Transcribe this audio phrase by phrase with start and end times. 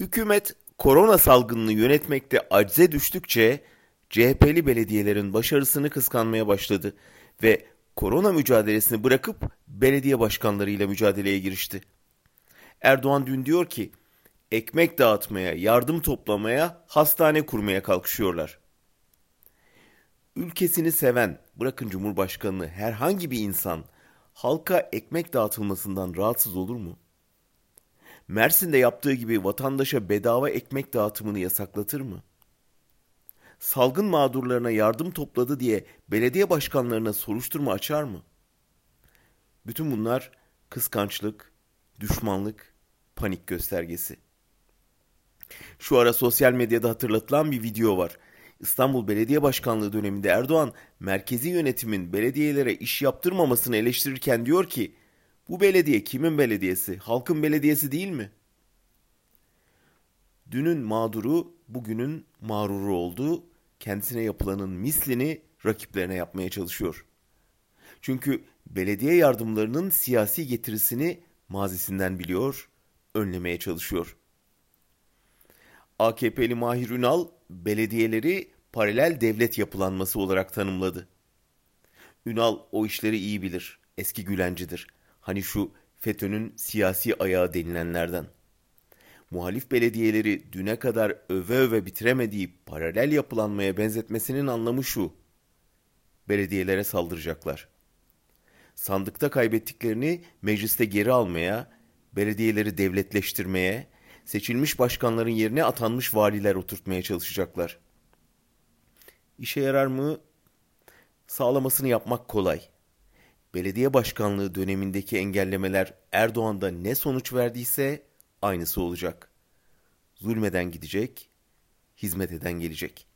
[0.00, 3.60] Hükümet korona salgınını yönetmekte acize düştükçe
[4.10, 6.96] CHP'li belediyelerin başarısını kıskanmaya başladı
[7.42, 9.36] ve korona mücadelesini bırakıp
[9.68, 11.80] belediye başkanlarıyla mücadeleye girişti.
[12.80, 13.92] Erdoğan dün diyor ki
[14.52, 18.58] ekmek dağıtmaya, yardım toplamaya, hastane kurmaya kalkışıyorlar.
[20.36, 23.84] Ülkesini seven, bırakın Cumhurbaşkanını herhangi bir insan
[24.34, 26.98] halka ekmek dağıtılmasından rahatsız olur mu?
[28.28, 32.22] Mersin'de yaptığı gibi vatandaşa bedava ekmek dağıtımını yasaklatır mı?
[33.58, 38.22] Salgın mağdurlarına yardım topladı diye belediye başkanlarına soruşturma açar mı?
[39.66, 40.30] Bütün bunlar
[40.70, 41.52] kıskançlık,
[42.00, 42.74] düşmanlık,
[43.16, 44.16] panik göstergesi.
[45.78, 48.18] Şu ara sosyal medyada hatırlatılan bir video var.
[48.60, 54.94] İstanbul Belediye Başkanlığı döneminde Erdoğan merkezi yönetimin belediyelere iş yaptırmamasını eleştirirken diyor ki
[55.48, 56.96] bu belediye kimin belediyesi?
[56.96, 58.30] Halkın belediyesi değil mi?
[60.50, 63.44] Dünün mağduru bugünün mağruru oldu.
[63.80, 67.06] Kendisine yapılanın mislini rakiplerine yapmaya çalışıyor.
[68.02, 72.68] Çünkü belediye yardımlarının siyasi getirisini mazisinden biliyor,
[73.14, 74.16] önlemeye çalışıyor.
[75.98, 81.08] AKP'li Mahir Ünal belediyeleri paralel devlet yapılanması olarak tanımladı.
[82.26, 84.86] Ünal o işleri iyi bilir, eski Gülencidir.
[85.26, 88.26] Hani şu FETÖ'nün siyasi ayağı denilenlerden.
[89.30, 95.12] Muhalif belediyeleri düne kadar öve öve bitiremediği paralel yapılanmaya benzetmesinin anlamı şu.
[96.28, 97.68] Belediyelere saldıracaklar.
[98.74, 101.70] Sandıkta kaybettiklerini mecliste geri almaya,
[102.12, 103.86] belediyeleri devletleştirmeye,
[104.24, 107.78] seçilmiş başkanların yerine atanmış valiler oturtmaya çalışacaklar.
[109.38, 110.20] İşe yarar mı?
[111.26, 112.75] Sağlamasını yapmak kolay.
[113.54, 118.02] Belediye başkanlığı dönemindeki engellemeler Erdoğan'da ne sonuç verdiyse
[118.42, 119.30] aynısı olacak.
[120.14, 121.30] Zulmeden gidecek,
[121.96, 123.15] hizmet eden gelecek.''